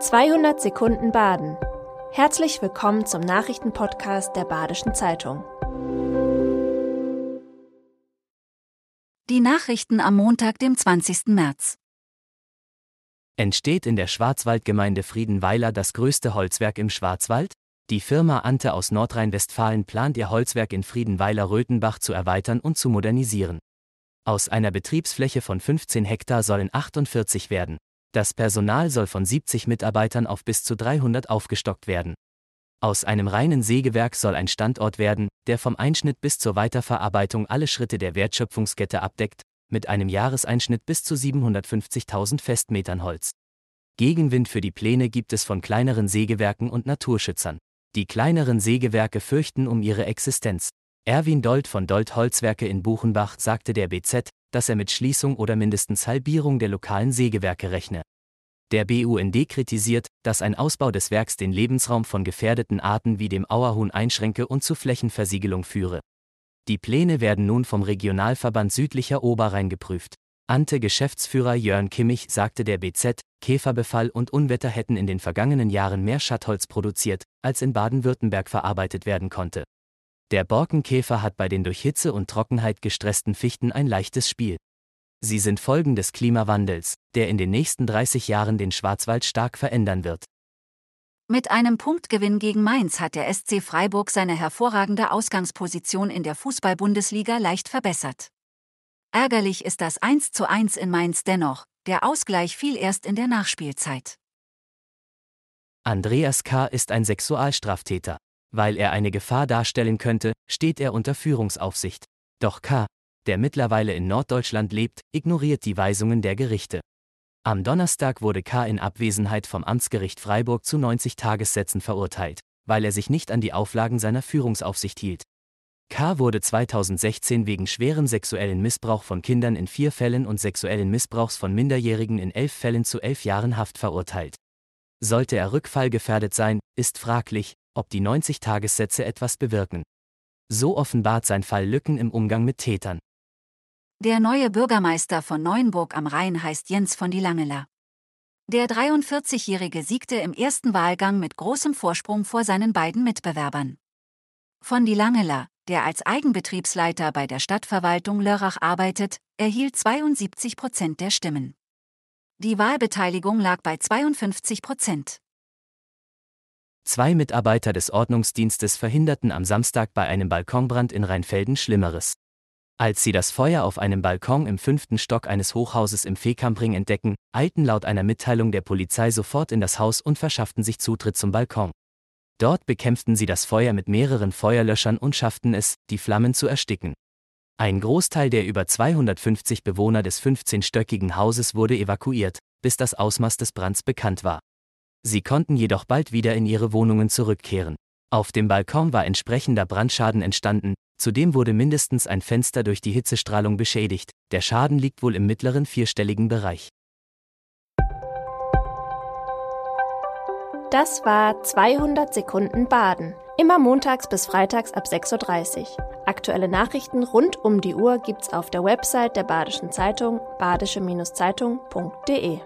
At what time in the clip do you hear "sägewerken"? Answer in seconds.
46.08-46.70